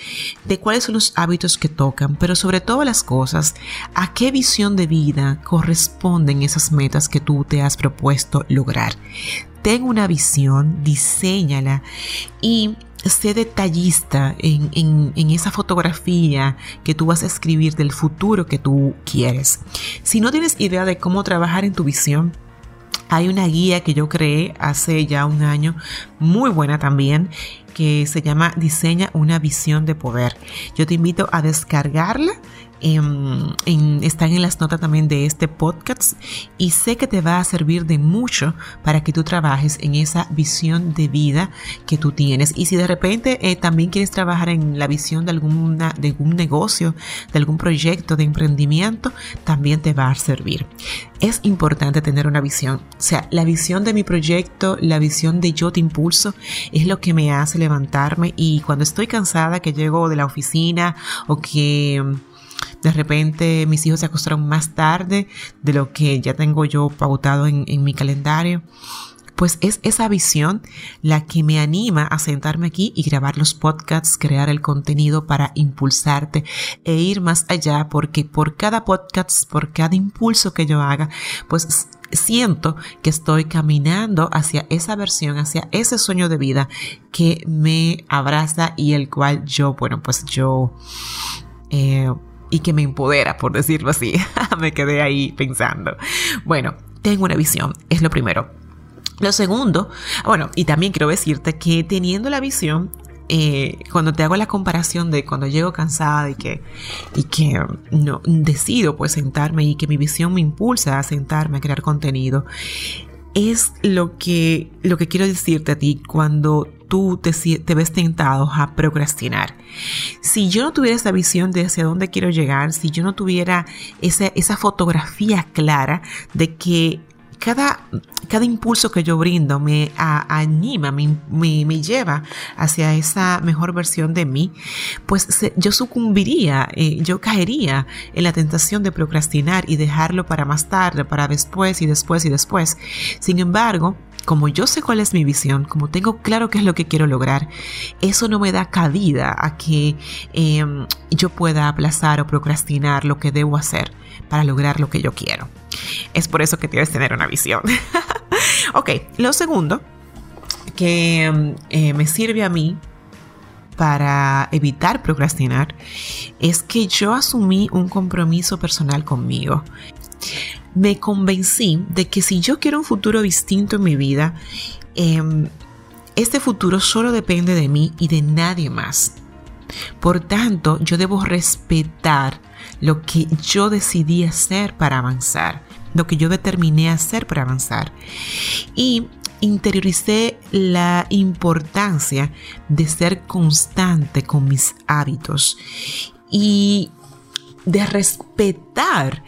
de 0.45 0.61
cuáles 0.61 0.85
son 0.85 0.95
los 0.95 1.15
hábitos 1.17 1.57
que 1.57 1.71
tocan, 1.71 2.17
pero 2.17 2.37
sobre 2.37 2.61
todas 2.61 2.85
las 2.85 3.03
cosas, 3.03 3.55
a 3.95 4.13
qué 4.13 4.31
visión 4.31 4.77
de 4.77 4.87
vida 4.87 5.41
corresponden 5.43 6.43
esas 6.43 6.71
metas 6.71 7.09
que 7.09 7.21
tú 7.21 7.47
te 7.49 7.63
has 7.63 7.79
propuesto 7.79 8.45
lograr. 8.51 8.93
Ten 9.63 9.85
una 9.85 10.07
visión, 10.07 10.85
diseñala 10.85 11.83
y 12.43 12.77
sé 13.05 13.35
detallista 13.35 14.35
en, 14.39 15.13
esa 15.31 15.51
fotografía 15.51 16.57
que 16.85 16.95
tú 16.95 17.07
vas 17.07 17.23
a 17.23 17.27
escribir 17.27 17.75
del 17.75 17.93
futuro 17.93 18.47
que 18.47 18.59
tú 18.59 18.95
quieres. 19.05 19.61
Si 20.03 20.21
no 20.21 20.31
tienes 20.31 20.61
idea 20.61 20.85
de 20.85 20.99
cómo 20.99 21.23
trabajar 21.23 21.65
en 21.65 21.73
tu 21.73 21.85
visión, 21.85 22.33
hay 23.09 23.29
una 23.29 23.47
guía 23.47 23.81
que 23.81 23.95
yo 23.95 24.09
creé 24.09 24.55
hace 24.59 25.07
ya 25.07 25.27
un 25.27 25.43
año, 25.43 25.77
muy 26.19 26.51
buena 26.51 26.79
también, 26.79 27.29
que 27.75 28.07
se 28.07 28.23
llama 28.23 28.53
Diseña 28.57 29.11
una 29.15 29.39
visión 29.39 29.87
de 29.87 29.95
poder. 29.95 30.37
Yo 30.77 30.87
te 30.87 30.95
invito 30.95 31.29
a 31.33 31.43
descargarla 31.43 32.33
en, 32.81 34.03
están 34.03 34.33
en 34.33 34.43
las 34.43 34.61
notas 34.61 34.81
también 34.81 35.09
de 35.09 35.27
este 35.27 35.49
podcast 35.49 36.15
y 36.59 36.71
sé 36.71 36.97
que 36.97 37.07
te 37.07 37.21
va 37.21 37.39
a 37.39 37.45
servir 37.45 37.87
de 37.87 37.99
mucho 37.99 38.55
para 38.83 39.03
que 39.03 39.13
tú 39.13 39.25
trabajes 39.25 39.79
en 39.81 39.95
esa 39.95 40.27
visión 40.31 40.95
de 40.95 41.09
vida 41.09 41.51
que 41.87 41.99
tú 41.99 42.13
tienes. 42.13 42.53
Y 42.57 42.67
si 42.67 42.77
de 42.77 42.87
repente 42.87 43.39
eh, 43.43 43.57
también 43.57 43.91
quieres 43.91 44.11
trabajar 44.11 44.49
en 44.49 44.79
la 44.79 44.87
visión 44.87 45.25
de, 45.25 45.33
alguna, 45.33 45.95
de 45.99 46.09
algún 46.09 46.37
negocio, 46.37 46.95
de 47.33 47.39
algún 47.39 47.59
proyecto 47.59 48.17
de 48.17 48.25
emprendimiento, 48.25 49.13
también 49.45 49.81
te 49.81 49.93
va 49.93 50.11
a 50.11 50.15
servir. 50.15 50.67
Es 51.21 51.41
importante 51.43 52.01
tener 52.01 52.27
una 52.27 52.41
visión. 52.41 52.77
O 52.77 53.03
sea, 53.03 53.29
la 53.31 53.45
visión 53.45 53.85
de 53.85 53.93
mi 53.93 54.05
proyecto, 54.05 54.77
la 54.81 54.99
visión 54.99 55.41
de 55.41 55.53
yo 55.53 55.71
te 55.71 55.81
impulso, 55.81 56.35
es 56.73 56.87
lo 56.87 57.01
que 57.01 57.15
me 57.15 57.33
hace 57.33 57.59
levantarme 57.59 58.33
y 58.37 58.61
cuando 58.61 58.85
estoy 58.85 59.07
cansada, 59.07 59.61
que 59.61 59.73
llego 59.73 60.09
de 60.09 60.17
la 60.17 60.25
oficina 60.25 60.97
o 61.27 61.41
que 61.41 62.03
de 62.83 62.93
repente 62.93 63.67
mis 63.67 63.85
hijos 63.87 64.01
se 64.01 64.07
acostaron 64.07 64.49
más 64.49 64.75
tarde 64.75 65.29
de 65.63 65.73
lo 65.73 65.93
que 65.93 66.21
ya 66.21 66.35
tengo 66.35 66.65
yo 66.65 66.89
pautado 66.89 67.47
en, 67.47 67.85
mi 67.85 67.95
calendario. 67.95 68.63
Pues 69.37 69.57
es 69.63 69.81
esa 69.83 70.07
visión 70.09 70.61
la 71.01 71.25
que 71.25 71.43
me 71.43 71.61
anima 71.61 72.03
a 72.03 72.19
sentarme 72.19 72.67
aquí 72.67 72.93
y 72.95 73.03
grabar 73.03 73.39
los 73.39 73.55
podcasts, 73.55 74.19
crear 74.19 74.51
el 74.51 74.61
contenido 74.61 75.27
para 75.27 75.53
impulsarte 75.55 76.45
e 76.85 76.97
ir 76.97 77.23
más 77.23 77.47
allá, 77.49 77.89
porque 77.89 78.27
por 78.27 78.57
cada 78.57 78.85
podcast, 78.85 79.51
por 79.51 79.73
cada 79.73 79.97
impulso 79.97 80.53
que 80.53 80.67
yo 80.67 80.83
haga, 80.83 81.09
pues 81.49 81.89
siento 82.13 82.77
que 83.01 83.09
estoy 83.09 83.47
caminando 83.47 84.29
hacia 84.31 84.67
esa 84.69 84.95
versión, 84.95 85.39
hacia 85.39 85.69
ese 85.73 85.97
sueño 85.97 86.29
de 86.29 86.37
vida 86.37 86.69
que 87.11 87.43
me 87.47 88.05
abraza 88.09 88.75
y 88.77 88.93
el 88.93 89.09
cual 89.09 89.45
yo, 89.47 89.73
bueno, 89.75 90.03
pues 90.03 90.25
yo... 90.27 90.75
Eh, 91.71 92.13
y 92.51 92.61
que 92.61 92.73
me 92.73 92.83
empodera, 92.83 93.37
por 93.37 93.53
decirlo 93.53 93.91
así. 93.91 94.15
me 94.61 94.73
quedé 94.73 95.03
ahí 95.03 95.33
pensando. 95.33 95.97
Bueno, 96.45 96.75
tengo 97.03 97.25
una 97.25 97.37
visión, 97.37 97.73
es 97.89 98.03
lo 98.03 98.11
primero. 98.11 98.51
Lo 99.21 99.33
segundo, 99.33 99.91
bueno, 100.25 100.51
y 100.55 100.65
también 100.65 100.93
quiero 100.93 101.09
decirte 101.09 101.59
que 101.59 101.85
teniendo 101.85 102.31
la 102.31 102.41
visión, 102.41 102.91
eh, 103.29 103.79
cuando 103.93 104.13
te 104.13 104.23
hago 104.23 104.35
la 104.35 104.47
comparación 104.47 105.11
de 105.11 105.25
cuando 105.25 105.47
llego 105.47 105.73
cansada 105.73 106.31
y 106.31 106.35
que, 106.35 106.63
y 107.15 107.25
que 107.25 107.63
no 107.91 108.23
decido 108.25 108.97
pues 108.97 109.13
sentarme 109.13 109.63
y 109.63 109.77
que 109.77 109.87
mi 109.87 109.97
visión 109.97 110.35
me 110.35 110.41
impulsa 110.41 110.99
a 110.99 111.03
sentarme 111.03 111.59
a 111.59 111.61
crear 111.61 111.83
contenido, 111.83 112.47
es 113.35 113.73
lo 113.83 114.19
que, 114.19 114.71
lo 114.83 114.97
que 114.97 115.09
quiero 115.09 115.27
decirte 115.27 115.73
a 115.73 115.79
ti 115.79 116.03
cuando 116.07 116.69
tú 116.89 117.19
te, 117.23 117.33
te, 117.33 117.75
ves 117.75 117.93
tentado 117.93 118.51
a 118.53 118.75
procrastinar. 118.75 119.55
Si 120.21 120.49
yo 120.51 120.63
no 120.63 120.73
tuviera 120.73 120.97
esa 120.97 121.13
visión 121.13 121.53
de 121.53 121.67
hacia 121.67 121.85
dónde 121.85 122.09
quiero 122.09 122.31
llegar, 122.31 122.73
si 122.73 122.91
yo 122.91 123.05
no 123.05 123.15
tuviera 123.15 123.67
esa, 124.03 124.27
esa 124.35 124.57
fotografía 124.57 125.47
clara 125.53 126.03
de 126.35 126.57
que 126.57 127.01
cada, 127.41 127.81
cada 128.29 128.45
impulso 128.45 128.93
que 128.93 129.03
yo 129.03 129.17
brindo 129.17 129.59
me 129.59 129.91
anima, 129.97 130.93
me, 130.93 131.17
me, 131.29 131.83
lleva 131.83 132.23
hacia 132.57 132.95
esa 132.95 133.41
mejor 133.43 133.73
versión 133.73 134.13
de 134.15 134.27
mí, 134.27 134.53
pues 135.07 135.51
yo 135.57 135.73
sucumbiría, 135.73 136.69
eh, 136.75 136.99
yo 137.01 137.21
caería 137.21 137.87
en 138.13 138.25
la 138.25 138.33
tentación 138.33 138.83
de 138.83 138.93
procrastinar 138.93 139.65
y 139.69 139.77
dejarlo 139.77 140.27
para 140.27 140.45
más 140.45 140.69
tarde, 140.69 141.05
para 141.05 141.27
después 141.27 141.81
y 141.81 141.87
después 141.87 142.25
y 142.27 142.29
después. 142.29 142.77
Sin 143.21 143.39
embargo, 143.39 143.97
como 144.25 144.49
yo 144.49 144.67
sé 144.67 144.83
cuál 144.83 145.01
es 145.01 145.13
mi 145.15 145.25
visión, 145.25 145.65
como 145.65 145.89
tengo 145.89 146.19
claro 146.19 146.51
qué 146.51 146.59
es 146.59 146.65
lo 146.65 146.75
que 146.75 146.87
quiero 146.87 147.07
lograr, 147.07 147.49
eso 148.01 148.29
no 148.29 148.39
me 148.39 148.53
da 148.53 148.67
cabida 148.67 149.35
a 149.37 149.57
que 149.57 149.97
em, 150.33 150.87
yo 151.11 151.31
pueda 151.31 151.69
aplazar 151.69 152.21
o 152.21 152.27
procrastinar 152.27 153.05
lo 153.05 153.19
que 153.19 153.33
debo 153.33 153.57
hacer 153.57 153.93
para 154.29 154.45
lograr 154.45 154.81
lo 154.81 154.91
que 154.91 155.03
yo 155.03 155.13
quiero. 155.13 155.49
Es 156.15 156.29
por 156.29 156.43
eso 156.43 156.59
que 156.59 156.69
que 156.69 156.87
tener 156.87 157.13
una 157.13 157.27
visión. 157.27 157.63
ok, 158.75 158.91
lo 159.19 159.33
segundo 159.33 159.81
que 160.77 161.31
mm, 161.31 161.51
eh, 161.71 161.93
me 161.95 162.07
sirve 162.07 162.43
a 162.43 162.49
mí 162.49 162.77
para 163.77 164.49
evitar 164.53 165.03
procrastinar 165.03 165.75
es 166.39 166.63
que 166.63 166.87
yo 166.87 167.15
asumí 167.15 167.69
un 167.73 167.89
compromiso 167.89 168.59
personal 168.59 169.05
conmigo. 169.05 169.65
Me 170.75 170.99
convencí 170.99 171.85
de 171.89 172.09
que 172.09 172.23
si 172.23 172.41
yo 172.41 172.59
quiero 172.59 172.79
un 172.79 172.85
futuro 172.85 173.23
distinto 173.23 173.77
en 173.77 173.83
mi 173.83 173.97
vida, 173.97 174.35
em, 174.95 175.49
este 176.17 176.41
futuro 176.41 176.81
solo 176.81 177.13
depende 177.13 177.55
de 177.55 177.69
mí 177.69 177.93
y 177.99 178.09
de 178.09 178.23
nadie 178.23 178.71
más. 178.71 179.15
Por 180.01 180.21
tanto, 180.21 180.79
yo 180.81 180.99
debo 180.99 181.25
respetar 181.25 182.41
lo 182.81 183.03
que 183.03 183.27
yo 183.43 183.71
decidí 183.71 184.25
hacer 184.25 184.77
para 184.77 184.99
avanzar 184.99 185.63
lo 185.95 186.07
que 186.07 186.17
yo 186.17 186.29
determiné 186.29 186.91
hacer 186.91 187.27
para 187.27 187.43
avanzar. 187.43 187.93
Y 188.75 189.07
interioricé 189.41 190.39
la 190.53 191.07
importancia 191.11 192.33
de 192.69 192.87
ser 192.87 193.23
constante 193.23 194.23
con 194.23 194.47
mis 194.47 194.75
hábitos 194.87 195.57
y 196.31 196.91
de 197.65 197.87
respetar 197.87 199.23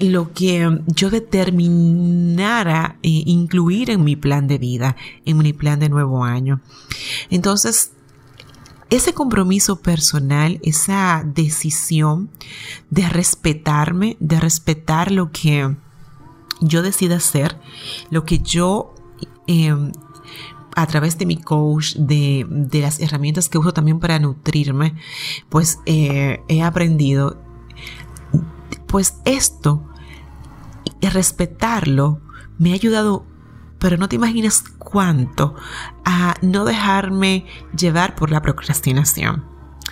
lo 0.00 0.32
que 0.32 0.80
yo 0.86 1.10
determinara 1.10 2.98
eh, 3.02 3.22
incluir 3.26 3.90
en 3.90 4.02
mi 4.04 4.16
plan 4.16 4.46
de 4.46 4.58
vida, 4.58 4.96
en 5.24 5.38
mi 5.38 5.52
plan 5.52 5.78
de 5.78 5.88
nuevo 5.88 6.24
año. 6.24 6.60
Entonces, 7.30 7.92
ese 8.88 9.14
compromiso 9.14 9.80
personal, 9.80 10.58
esa 10.62 11.22
decisión 11.24 12.30
de 12.90 13.08
respetarme, 13.08 14.16
de 14.18 14.40
respetar 14.40 15.12
lo 15.12 15.30
que 15.30 15.76
yo 16.60 16.82
decida 16.82 17.16
hacer 17.16 17.56
lo 18.10 18.24
que 18.24 18.38
yo 18.38 18.94
em, 19.46 19.92
a 20.76 20.86
través 20.86 21.18
de 21.18 21.26
mi 21.26 21.36
coach, 21.36 21.94
de, 21.96 22.46
las 22.72 23.00
herramientas 23.00 23.48
que 23.48 23.58
uso 23.58 23.72
también 23.72 23.98
para 23.98 24.18
nutrirme, 24.18 24.94
pues 25.48 25.80
eh, 25.86 26.40
he 26.48 26.62
aprendido, 26.62 27.40
pues 28.86 29.16
esto, 29.24 29.89
respetarlo, 31.08 32.20
me 32.58 32.72
ha 32.72 32.74
ayudado, 32.74 33.24
pero 33.78 33.96
no 33.96 34.08
te 34.08 34.16
imaginas 34.16 34.62
cuánto, 34.78 35.54
a 36.04 36.34
no 36.42 36.64
dejarme 36.66 37.46
llevar 37.74 38.14
por 38.14 38.30
la 38.30 38.42
procrastinación. 38.42 39.44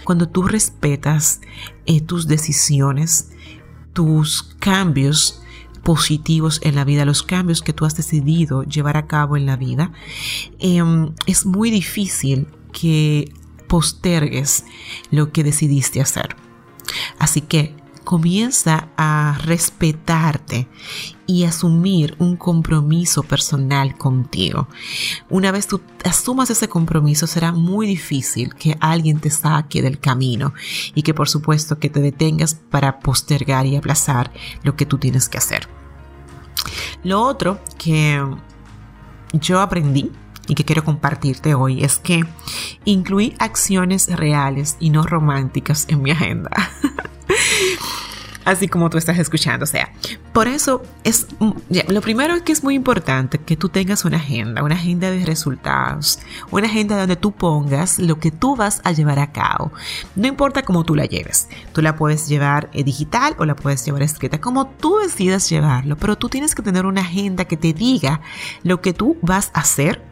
Cuando 0.04 0.28
tú 0.28 0.42
respetas 0.42 1.40
eh, 1.86 2.00
tus 2.00 2.26
decisiones, 2.26 3.30
tus 3.94 4.42
cambios, 4.58 5.42
positivos 5.88 6.60
en 6.64 6.74
la 6.74 6.84
vida, 6.84 7.06
los 7.06 7.22
cambios 7.22 7.62
que 7.62 7.72
tú 7.72 7.86
has 7.86 7.96
decidido 7.96 8.62
llevar 8.62 8.98
a 8.98 9.06
cabo 9.06 9.38
en 9.38 9.46
la 9.46 9.56
vida, 9.56 9.90
em, 10.58 11.14
es 11.24 11.46
muy 11.46 11.70
difícil 11.70 12.46
que 12.72 13.32
postergues 13.68 14.66
lo 15.10 15.32
que 15.32 15.44
decidiste 15.44 16.02
hacer. 16.02 16.36
Así 17.18 17.40
que 17.40 17.74
comienza 18.08 18.88
a 18.96 19.38
respetarte 19.44 20.66
y 21.26 21.44
asumir 21.44 22.16
un 22.18 22.38
compromiso 22.38 23.22
personal 23.22 23.98
contigo. 23.98 24.66
Una 25.28 25.52
vez 25.52 25.66
tú 25.66 25.82
asumas 26.06 26.48
ese 26.48 26.70
compromiso, 26.70 27.26
será 27.26 27.52
muy 27.52 27.86
difícil 27.86 28.54
que 28.54 28.78
alguien 28.80 29.20
te 29.20 29.28
saque 29.28 29.82
del 29.82 30.00
camino 30.00 30.54
y 30.94 31.02
que 31.02 31.12
por 31.12 31.28
supuesto 31.28 31.78
que 31.78 31.90
te 31.90 32.00
detengas 32.00 32.54
para 32.54 33.00
postergar 33.00 33.66
y 33.66 33.76
aplazar 33.76 34.32
lo 34.62 34.74
que 34.74 34.86
tú 34.86 34.96
tienes 34.96 35.28
que 35.28 35.36
hacer. 35.36 35.68
Lo 37.04 37.20
otro 37.20 37.60
que 37.76 38.24
yo 39.34 39.60
aprendí 39.60 40.12
y 40.46 40.54
que 40.54 40.64
quiero 40.64 40.82
compartirte 40.82 41.52
hoy 41.52 41.84
es 41.84 41.98
que 41.98 42.24
incluí 42.86 43.34
acciones 43.38 44.08
reales 44.16 44.78
y 44.80 44.88
no 44.88 45.02
románticas 45.02 45.84
en 45.90 46.00
mi 46.00 46.10
agenda. 46.10 46.50
así 48.48 48.68
como 48.68 48.90
tú 48.90 48.98
estás 48.98 49.18
escuchando. 49.18 49.64
O 49.64 49.66
sea, 49.66 49.92
por 50.32 50.48
eso 50.48 50.82
es 51.04 51.26
lo 51.88 52.00
primero 52.00 52.42
que 52.44 52.52
es 52.52 52.64
muy 52.64 52.74
importante 52.74 53.38
que 53.38 53.56
tú 53.56 53.68
tengas 53.68 54.04
una 54.04 54.16
agenda, 54.16 54.62
una 54.62 54.74
agenda 54.74 55.10
de 55.10 55.24
resultados, 55.24 56.18
una 56.50 56.66
agenda 56.66 56.98
donde 56.98 57.16
tú 57.16 57.32
pongas 57.32 57.98
lo 57.98 58.18
que 58.18 58.30
tú 58.30 58.56
vas 58.56 58.80
a 58.84 58.92
llevar 58.92 59.18
a 59.18 59.32
cabo. 59.32 59.72
No 60.16 60.26
importa 60.26 60.62
cómo 60.62 60.84
tú 60.84 60.94
la 60.94 61.04
lleves, 61.04 61.48
tú 61.72 61.82
la 61.82 61.96
puedes 61.96 62.28
llevar 62.28 62.70
eh, 62.72 62.84
digital 62.84 63.34
o 63.38 63.44
la 63.44 63.54
puedes 63.54 63.84
llevar 63.84 64.02
escrita, 64.02 64.40
como 64.40 64.66
tú 64.66 64.98
decidas 64.98 65.48
llevarlo, 65.48 65.96
pero 65.96 66.16
tú 66.16 66.28
tienes 66.28 66.54
que 66.54 66.62
tener 66.62 66.86
una 66.86 67.02
agenda 67.02 67.44
que 67.44 67.56
te 67.56 67.72
diga 67.72 68.20
lo 68.62 68.80
que 68.80 68.92
tú 68.92 69.16
vas 69.22 69.50
a 69.54 69.60
hacer 69.60 70.02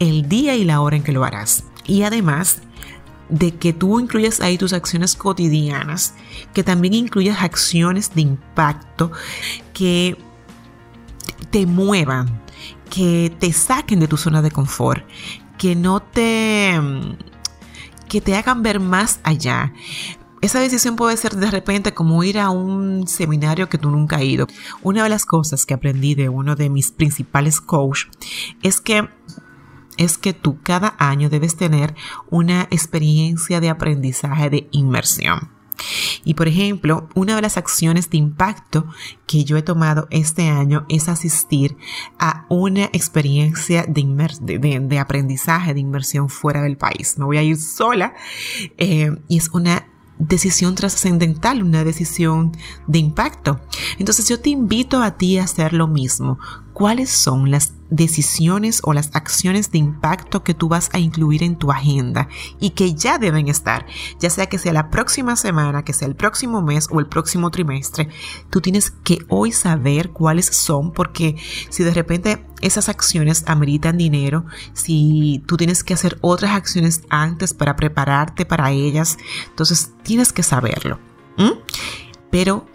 el 0.00 0.28
día 0.28 0.56
y 0.56 0.64
la 0.64 0.80
hora 0.80 0.96
en 0.96 1.02
que 1.02 1.12
lo 1.12 1.24
harás. 1.24 1.64
Y 1.86 2.02
además, 2.02 2.62
de 3.28 3.54
que 3.54 3.72
tú 3.72 3.98
incluyas 4.00 4.40
ahí 4.40 4.58
tus 4.58 4.72
acciones 4.72 5.16
cotidianas, 5.16 6.14
que 6.52 6.62
también 6.62 6.94
incluyas 6.94 7.42
acciones 7.42 8.14
de 8.14 8.22
impacto 8.22 9.10
que 9.72 10.16
te 11.50 11.66
muevan, 11.66 12.42
que 12.90 13.34
te 13.38 13.52
saquen 13.52 14.00
de 14.00 14.08
tu 14.08 14.16
zona 14.16 14.42
de 14.42 14.50
confort, 14.50 15.04
que 15.58 15.74
no 15.74 16.00
te 16.00 16.78
que 18.08 18.20
te 18.20 18.36
hagan 18.36 18.62
ver 18.62 18.80
más 18.80 19.20
allá. 19.24 19.72
Esa 20.40 20.60
decisión 20.60 20.94
puede 20.94 21.16
ser 21.16 21.36
de 21.36 21.50
repente 21.50 21.94
como 21.94 22.22
ir 22.22 22.38
a 22.38 22.50
un 22.50 23.08
seminario 23.08 23.70
que 23.70 23.78
tú 23.78 23.90
nunca 23.90 24.16
has 24.16 24.24
ido. 24.24 24.46
Una 24.82 25.02
de 25.02 25.08
las 25.08 25.24
cosas 25.24 25.64
que 25.64 25.72
aprendí 25.72 26.14
de 26.14 26.28
uno 26.28 26.54
de 26.54 26.68
mis 26.68 26.92
principales 26.92 27.62
coaches 27.62 28.10
es 28.62 28.78
que 28.80 29.08
es 29.96 30.18
que 30.18 30.32
tú 30.32 30.58
cada 30.62 30.94
año 30.98 31.28
debes 31.28 31.56
tener 31.56 31.94
una 32.30 32.62
experiencia 32.70 33.60
de 33.60 33.68
aprendizaje 33.68 34.50
de 34.50 34.68
inmersión. 34.70 35.50
Y 36.24 36.34
por 36.34 36.48
ejemplo, 36.48 37.08
una 37.14 37.36
de 37.36 37.42
las 37.42 37.56
acciones 37.56 38.08
de 38.10 38.18
impacto 38.18 38.86
que 39.26 39.44
yo 39.44 39.56
he 39.56 39.62
tomado 39.62 40.06
este 40.10 40.48
año 40.48 40.86
es 40.88 41.08
asistir 41.08 41.76
a 42.18 42.46
una 42.48 42.84
experiencia 42.92 43.84
de, 43.86 44.98
aprendizaje, 44.98 45.74
de 45.74 45.80
inmersión 45.80 46.28
fuera 46.28 46.62
del 46.62 46.76
país. 46.76 47.18
Me 47.18 47.24
voy 47.24 47.38
a 47.38 47.42
ir 47.42 47.56
sola 47.56 48.14
eh, 48.78 49.10
y 49.28 49.38
es 49.38 49.50
una 49.50 49.88
decisión 50.18 50.74
trascendental, 50.74 51.62
una 51.62 51.84
decisión 51.84 52.52
de 52.86 52.98
impacto. 52.98 53.60
Entonces 53.98 54.28
yo 54.28 54.40
te 54.40 54.50
invito 54.50 55.02
a 55.02 55.16
ti 55.16 55.38
a 55.38 55.44
hacer 55.44 55.72
lo 55.72 55.88
mismo. 55.88 56.38
¿Cuáles 56.74 57.08
son 57.08 57.52
las 57.52 57.72
decisiones 57.88 58.80
o 58.82 58.92
las 58.92 59.10
acciones 59.14 59.70
de 59.70 59.78
impacto 59.78 60.42
que 60.42 60.54
tú 60.54 60.68
vas 60.68 60.90
a 60.92 60.98
incluir 60.98 61.44
en 61.44 61.56
tu 61.56 61.70
agenda 61.70 62.28
y 62.58 62.70
que 62.70 62.94
ya 62.94 63.18
deben 63.18 63.46
estar, 63.48 63.86
ya 64.18 64.28
sea 64.28 64.46
que 64.46 64.58
sea 64.58 64.72
la 64.72 64.90
próxima 64.90 65.36
semana, 65.36 65.84
que 65.84 65.92
sea 65.92 66.08
el 66.08 66.16
próximo 66.16 66.62
mes 66.62 66.88
o 66.90 66.98
el 66.98 67.06
próximo 67.06 67.52
trimestre, 67.52 68.08
tú 68.50 68.60
tienes 68.60 68.90
que 68.90 69.18
hoy 69.28 69.52
saber 69.52 70.10
cuáles 70.10 70.46
son 70.46 70.92
porque 70.92 71.36
si 71.70 71.84
de 71.84 71.94
repente 71.94 72.44
esas 72.60 72.88
acciones 72.88 73.44
ameritan 73.46 73.96
dinero, 73.96 74.44
si 74.72 75.42
tú 75.46 75.56
tienes 75.56 75.84
que 75.84 75.94
hacer 75.94 76.18
otras 76.22 76.50
acciones 76.50 77.02
antes 77.08 77.54
para 77.54 77.76
prepararte 77.76 78.44
para 78.46 78.72
ellas, 78.72 79.16
entonces 79.48 79.92
tienes 80.02 80.32
que 80.32 80.42
saberlo. 80.42 80.98
Pero 82.30 82.66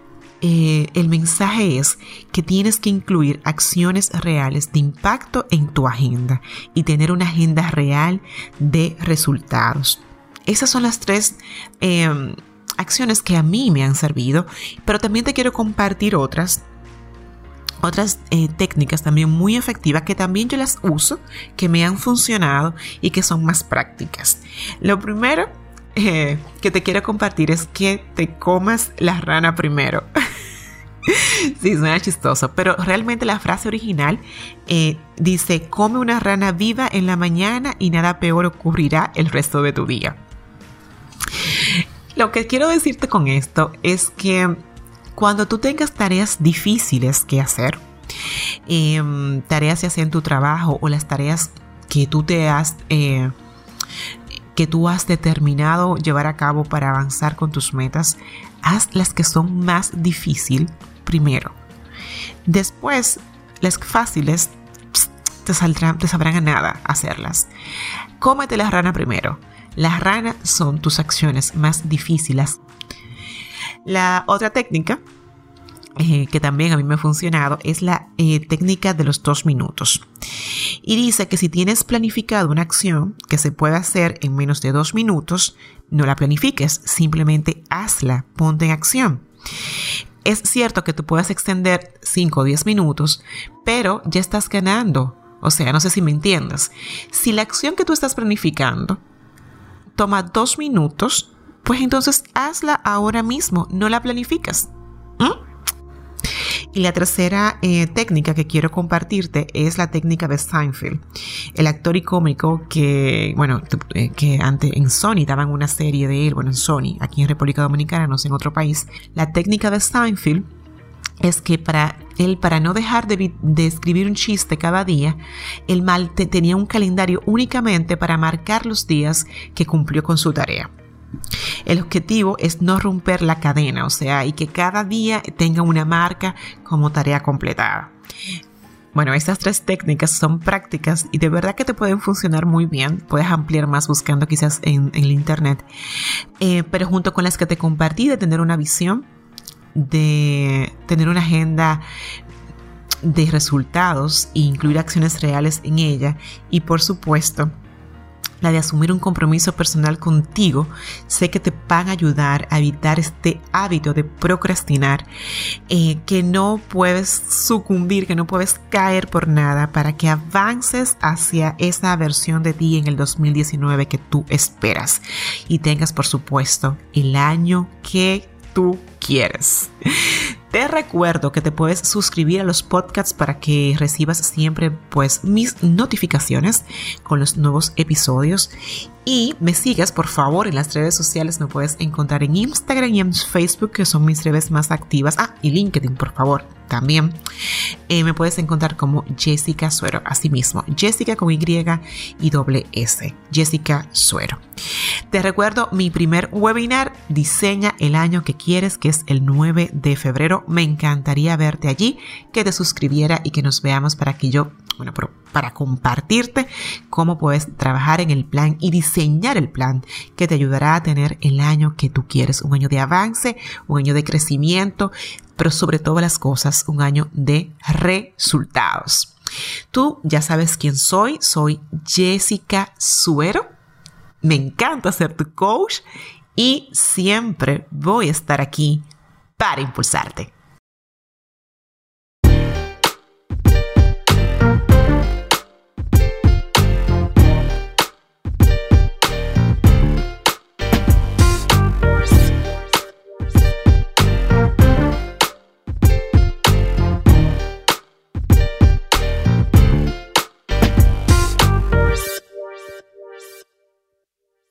eh, 0.41 0.87
el 0.93 1.09
mensaje 1.09 1.79
es 1.79 1.97
que 2.31 2.41
tienes 2.41 2.77
que 2.77 2.89
incluir 2.89 3.41
acciones 3.43 4.09
reales 4.11 4.71
de 4.71 4.79
impacto 4.79 5.45
en 5.51 5.67
tu 5.67 5.87
agenda 5.87 6.41
y 6.73 6.83
tener 6.83 7.11
una 7.11 7.25
agenda 7.25 7.69
real 7.71 8.21
de 8.59 8.95
resultados. 9.01 10.01
Esas 10.45 10.69
son 10.69 10.83
las 10.83 10.99
tres 10.99 11.35
em, 11.81 12.35
acciones 12.77 13.21
que 13.21 13.35
a 13.35 13.43
mí 13.43 13.69
me 13.69 13.83
han 13.83 13.95
servido, 13.95 14.45
pero 14.85 14.99
también 14.99 15.25
te 15.25 15.33
quiero 15.33 15.51
compartir 15.51 16.15
otras 16.15 16.63
otras 17.81 18.19
eh, 18.29 18.49
técnicas 18.57 19.03
también 19.03 19.29
muy 19.29 19.55
efectivas 19.55 20.01
que 20.01 20.13
también 20.13 20.49
yo 20.49 20.57
las 20.57 20.79
uso, 20.81 21.19
que 21.55 21.69
me 21.69 21.85
han 21.85 21.97
funcionado 21.97 22.75
y 22.99 23.11
que 23.11 23.23
son 23.23 23.45
más 23.45 23.63
prácticas. 23.63 24.41
Lo 24.81 24.99
primero 24.99 25.49
eh, 25.95 26.37
que 26.61 26.71
te 26.71 26.83
quiero 26.83 27.03
compartir 27.03 27.51
es 27.51 27.67
que 27.67 28.03
te 28.15 28.35
comas 28.35 28.91
la 28.97 29.19
rana 29.19 29.55
primero. 29.55 30.03
sí, 31.61 31.75
suena 31.75 31.99
chistoso, 31.99 32.53
pero 32.53 32.75
realmente 32.75 33.25
la 33.25 33.39
frase 33.39 33.67
original 33.67 34.19
eh, 34.67 34.97
dice, 35.17 35.69
come 35.69 35.99
una 35.99 36.19
rana 36.19 36.51
viva 36.51 36.87
en 36.91 37.05
la 37.05 37.15
mañana 37.15 37.75
y 37.79 37.89
nada 37.89 38.19
peor 38.19 38.45
ocurrirá 38.45 39.11
el 39.15 39.27
resto 39.27 39.61
de 39.61 39.73
tu 39.73 39.85
día. 39.85 40.15
Lo 42.15 42.31
que 42.31 42.47
quiero 42.47 42.67
decirte 42.67 43.07
con 43.07 43.27
esto 43.27 43.71
es 43.83 44.09
que 44.09 44.55
cuando 45.15 45.47
tú 45.47 45.57
tengas 45.57 45.93
tareas 45.93 46.37
difíciles 46.41 47.23
que 47.25 47.41
hacer, 47.41 47.77
em, 48.67 49.41
tareas 49.41 49.81
ya 49.81 49.89
sea 49.89 50.09
tu 50.09 50.21
trabajo 50.21 50.79
o 50.81 50.89
las 50.89 51.07
tareas 51.07 51.51
que 51.89 52.07
tú 52.07 52.23
te 52.23 52.47
has... 52.49 52.75
Eh, 52.89 53.29
que 54.59 54.67
tú 54.67 54.89
has 54.89 55.07
determinado 55.07 55.95
llevar 55.95 56.27
a 56.27 56.35
cabo 56.35 56.65
para 56.65 56.89
avanzar 56.89 57.37
con 57.37 57.49
tus 57.49 57.73
metas, 57.73 58.17
haz 58.61 58.93
las 58.93 59.13
que 59.13 59.23
son 59.23 59.63
más 59.63 60.03
difíciles 60.03 60.69
primero. 61.05 61.53
Después, 62.45 63.21
las 63.61 63.77
fáciles 63.77 64.49
te, 65.45 65.53
saldrán, 65.53 65.97
te 65.97 66.09
sabrán 66.09 66.35
a 66.35 66.41
nada 66.41 66.81
hacerlas. 66.83 67.47
Cómete 68.19 68.57
la 68.57 68.69
rana 68.69 68.91
primero. 68.91 69.39
Las 69.77 70.01
ranas 70.01 70.35
son 70.43 70.79
tus 70.81 70.99
acciones 70.99 71.55
más 71.55 71.87
difíciles. 71.87 72.59
La 73.85 74.25
otra 74.27 74.49
técnica 74.49 74.99
eh, 76.01 76.27
que 76.27 76.39
también 76.39 76.71
a 76.71 76.77
mí 76.77 76.83
me 76.83 76.93
ha 76.93 76.97
funcionado 76.97 77.59
es 77.61 77.81
la 77.81 78.07
eh, 78.17 78.39
técnica 78.39 78.93
de 78.93 79.03
los 79.03 79.21
dos 79.21 79.45
minutos. 79.45 80.01
Y 80.81 80.95
dice 80.95 81.27
que 81.27 81.35
si 81.35 81.49
tienes 81.49 81.83
planificado 81.83 82.49
una 82.49 82.61
acción 82.61 83.15
que 83.27 83.37
se 83.37 83.51
puede 83.51 83.75
hacer 83.75 84.17
en 84.21 84.33
menos 84.33 84.61
de 84.61 84.71
dos 84.71 84.93
minutos, 84.93 85.57
no 85.89 86.05
la 86.05 86.15
planifiques, 86.15 86.79
simplemente 86.85 87.65
hazla, 87.69 88.23
ponte 88.37 88.63
en 88.63 88.71
acción. 88.71 89.27
Es 90.23 90.41
cierto 90.45 90.85
que 90.85 90.93
tú 90.93 91.03
puedes 91.03 91.31
extender 91.31 91.93
5 92.01 92.39
o 92.39 92.43
10 92.45 92.65
minutos, 92.65 93.21
pero 93.65 94.01
ya 94.05 94.21
estás 94.21 94.47
ganando. 94.47 95.17
O 95.41 95.51
sea, 95.51 95.73
no 95.73 95.81
sé 95.81 95.89
si 95.89 96.01
me 96.01 96.11
entiendes. 96.11 96.71
Si 97.11 97.33
la 97.33 97.41
acción 97.41 97.75
que 97.75 97.83
tú 97.83 97.91
estás 97.91 98.15
planificando 98.15 98.99
toma 99.97 100.23
dos 100.23 100.57
minutos, 100.57 101.33
pues 101.63 101.81
entonces 101.81 102.23
hazla 102.35 102.75
ahora 102.75 103.21
mismo, 103.21 103.67
no 103.69 103.89
la 103.89 104.01
planificas. 104.01 104.69
¿Mm? 105.19 105.48
Y 106.71 106.81
la 106.81 106.91
tercera 106.91 107.57
eh, 107.63 107.87
técnica 107.87 108.35
que 108.35 108.45
quiero 108.45 108.69
compartirte 108.69 109.47
es 109.53 109.79
la 109.79 109.89
técnica 109.89 110.27
de 110.27 110.37
Seinfeld, 110.37 111.01
el 111.55 111.65
actor 111.65 111.97
y 111.97 112.03
cómico 112.03 112.61
que, 112.69 113.33
bueno, 113.35 113.61
eh, 113.95 114.09
que 114.09 114.37
antes 114.39 114.71
en 114.75 114.89
Sony 114.91 115.25
daban 115.25 115.49
una 115.49 115.67
serie 115.67 116.07
de 116.07 116.27
él, 116.27 116.35
bueno, 116.35 116.51
en 116.51 116.55
Sony, 116.55 116.97
aquí 116.99 117.23
en 117.23 117.27
República 117.27 117.63
Dominicana, 117.63 118.05
no 118.05 118.19
sé, 118.19 118.27
en 118.27 118.35
otro 118.35 118.53
país. 118.53 118.87
La 119.15 119.31
técnica 119.31 119.71
de 119.71 119.79
Seinfeld 119.79 120.45
es 121.21 121.41
que 121.41 121.57
para 121.57 121.97
él, 122.17 122.37
para 122.37 122.59
no 122.59 122.73
dejar 122.73 123.07
de, 123.07 123.33
escribir 123.57 124.07
un 124.07 124.15
chiste 124.15 124.57
cada 124.57 124.85
día, 124.85 125.17
él 125.67 125.81
mal 125.81 126.13
tenía 126.13 126.55
un 126.55 126.65
calendario 126.65 127.21
únicamente 127.25 127.97
para 127.97 128.17
marcar 128.17 128.65
los 128.65 128.87
días 128.87 129.25
que 129.55 129.65
cumplió 129.65 130.03
con 130.03 130.17
su 130.17 130.33
tarea. 130.33 130.69
El 131.65 131.81
objetivo 131.81 132.35
es 132.39 132.61
no 132.61 132.79
romper 132.79 133.21
la 133.21 133.39
cadena, 133.39 133.85
o 133.85 133.89
sea, 133.89 134.25
y 134.25 134.33
que 134.33 134.47
cada 134.47 134.83
día 134.83 135.21
tenga 135.37 135.61
una 135.61 135.85
marca 135.85 136.35
como 136.63 136.91
tarea 136.91 137.21
completada. 137.21 137.91
Bueno, 138.93 139.13
estas 139.13 139.37
tres 139.37 139.61
técnicas 139.61 140.11
son 140.11 140.39
prácticas 140.39 141.07
y 141.11 141.19
de 141.19 141.29
verdad 141.29 141.55
que 141.55 141.63
te 141.63 141.73
pueden 141.73 142.01
funcionar 142.01 142.45
muy 142.45 142.65
bien. 142.65 142.97
Puedes 142.97 143.27
ampliar 143.27 143.67
más 143.67 143.87
buscando 143.87 144.27
quizás 144.27 144.59
en, 144.63 144.91
el 144.93 145.11
internet. 145.11 145.63
Eh, 146.39 146.63
pero 146.63 146.87
junto 146.87 147.13
con 147.13 147.23
las 147.23 147.37
que 147.37 147.45
te 147.45 147.57
compartí 147.57 148.09
de 148.09 148.17
tener 148.17 148.41
una 148.41 148.57
visión, 148.57 149.05
de 149.75 150.73
tener 150.87 151.07
una 151.07 151.19
agenda 151.19 151.81
de 153.01 153.27
resultados 153.27 154.29
e 154.35 154.39
incluir 154.39 154.79
acciones 154.79 155.21
reales 155.21 155.61
en 155.63 155.79
ella 155.79 156.17
y 156.49 156.61
por 156.61 156.81
supuesto 156.81 157.51
la 158.41 158.51
de 158.51 158.57
asumir 158.57 158.91
un 158.91 158.99
compromiso 158.99 159.53
personal 159.53 159.99
contigo, 159.99 160.67
sé 161.07 161.29
que 161.29 161.39
te 161.39 161.53
van 161.67 161.89
a 161.89 161.91
ayudar 161.91 162.47
a 162.51 162.59
evitar 162.59 162.99
este 162.99 163.41
hábito 163.51 163.93
de 163.93 164.03
procrastinar, 164.03 165.05
eh, 165.69 165.99
que 166.05 166.23
no 166.23 166.59
puedes 166.69 167.09
sucumbir, 167.09 168.07
que 168.07 168.15
no 168.15 168.25
puedes 168.25 168.59
caer 168.69 169.07
por 169.07 169.27
nada 169.27 169.71
para 169.71 169.97
que 169.97 170.09
avances 170.09 170.97
hacia 171.01 171.55
esa 171.57 171.95
versión 171.95 172.43
de 172.43 172.53
ti 172.53 172.77
en 172.77 172.87
el 172.87 172.95
2019 172.95 173.87
que 173.87 173.97
tú 173.97 174.25
esperas 174.29 175.01
y 175.47 175.59
tengas, 175.59 175.93
por 175.93 176.05
supuesto, 176.05 176.77
el 176.93 177.15
año 177.15 177.67
que 177.81 178.27
tú 178.53 178.77
quieres. 178.99 179.69
Te 180.51 180.67
recuerdo 180.67 181.31
que 181.31 181.41
te 181.41 181.51
puedes 181.51 181.79
suscribir 181.79 182.41
a 182.41 182.43
los 182.43 182.63
podcasts 182.63 183.13
para 183.13 183.39
que 183.39 183.75
recibas 183.77 184.17
siempre 184.17 184.71
pues 184.71 185.23
mis 185.23 185.61
notificaciones 185.61 186.65
con 187.03 187.19
los 187.19 187.37
nuevos 187.37 187.71
episodios. 187.75 188.49
Y 189.05 189.35
me 189.39 189.53
sigas 189.53 189.91
por 189.91 190.07
favor 190.07 190.47
en 190.47 190.55
las 190.55 190.73
redes 190.73 190.95
sociales. 190.95 191.39
Me 191.39 191.47
puedes 191.47 191.77
encontrar 191.79 192.23
en 192.23 192.35
Instagram 192.35 192.93
y 192.93 192.99
en 192.99 193.13
Facebook 193.13 193.71
que 193.71 193.85
son 193.85 194.05
mis 194.05 194.23
redes 194.23 194.49
más 194.49 194.71
activas. 194.71 195.15
Ah 195.19 195.35
y 195.43 195.51
LinkedIn 195.51 195.95
por 195.95 196.13
favor 196.13 196.58
también 196.69 197.13
eh, 197.89 198.03
me 198.05 198.13
puedes 198.13 198.37
encontrar 198.37 198.77
como 198.77 199.03
Jessica 199.17 199.71
Suero 199.71 200.01
así 200.05 200.29
mismo 200.29 200.63
Jessica 200.77 201.17
con 201.17 201.31
Y 201.31 201.39
y 202.19 202.29
doble 202.29 202.65
S 202.71 203.13
Jessica 203.31 203.87
Suero. 203.91 204.39
Te 205.09 205.21
recuerdo 205.21 205.69
mi 205.71 205.89
primer 205.89 206.29
webinar 206.31 206.93
diseña 207.09 207.75
el 207.79 207.95
año 207.95 208.23
que 208.23 208.35
quieres 208.35 208.77
que 208.77 208.89
es 208.89 209.03
el 209.07 209.25
9 209.25 209.71
de 209.73 209.95
febrero. 209.95 210.43
Me 210.47 210.63
encantaría 210.63 211.35
verte 211.37 211.67
allí 211.67 211.97
que 212.31 212.43
te 212.43 212.51
suscribiera 212.51 213.21
y 213.23 213.31
que 213.31 213.41
nos 213.41 213.61
veamos 213.61 213.95
para 213.95 214.17
que 214.17 214.29
yo 214.29 214.51
bueno, 214.77 214.93
para 215.33 215.53
compartirte 215.53 216.47
cómo 216.89 217.17
puedes 217.17 217.53
trabajar 217.57 217.99
en 217.99 218.11
el 218.11 218.23
plan 218.23 218.55
y 218.61 218.71
diseñar 218.71 219.35
el 219.35 219.49
plan 219.49 219.83
que 220.15 220.25
te 220.25 220.35
ayudará 220.35 220.75
a 220.75 220.83
tener 220.83 221.17
el 221.19 221.41
año 221.41 221.75
que 221.75 221.89
tú 221.89 222.07
quieres, 222.07 222.41
un 222.41 222.53
año 222.53 222.69
de 222.69 222.79
avance, 222.79 223.35
un 223.67 223.79
año 223.79 223.93
de 223.93 224.05
crecimiento, 224.05 224.93
pero 225.39 225.51
sobre 225.51 225.79
todas 225.79 226.01
las 226.01 226.19
cosas, 226.19 226.65
un 226.67 226.81
año 226.81 227.07
de 227.13 227.51
resultados. 227.65 229.15
Tú 229.71 230.01
ya 230.03 230.21
sabes 230.21 230.57
quién 230.57 230.75
soy, 230.75 231.17
soy 231.21 231.61
Jessica 231.87 232.73
Suero. 232.77 233.47
Me 234.21 234.35
encanta 234.35 234.91
ser 234.91 235.15
tu 235.15 235.33
coach 235.33 235.79
y 236.35 236.69
siempre 236.73 237.65
voy 237.71 238.09
a 238.09 238.11
estar 238.11 238.41
aquí 238.41 238.83
para 239.37 239.61
impulsarte. 239.61 240.33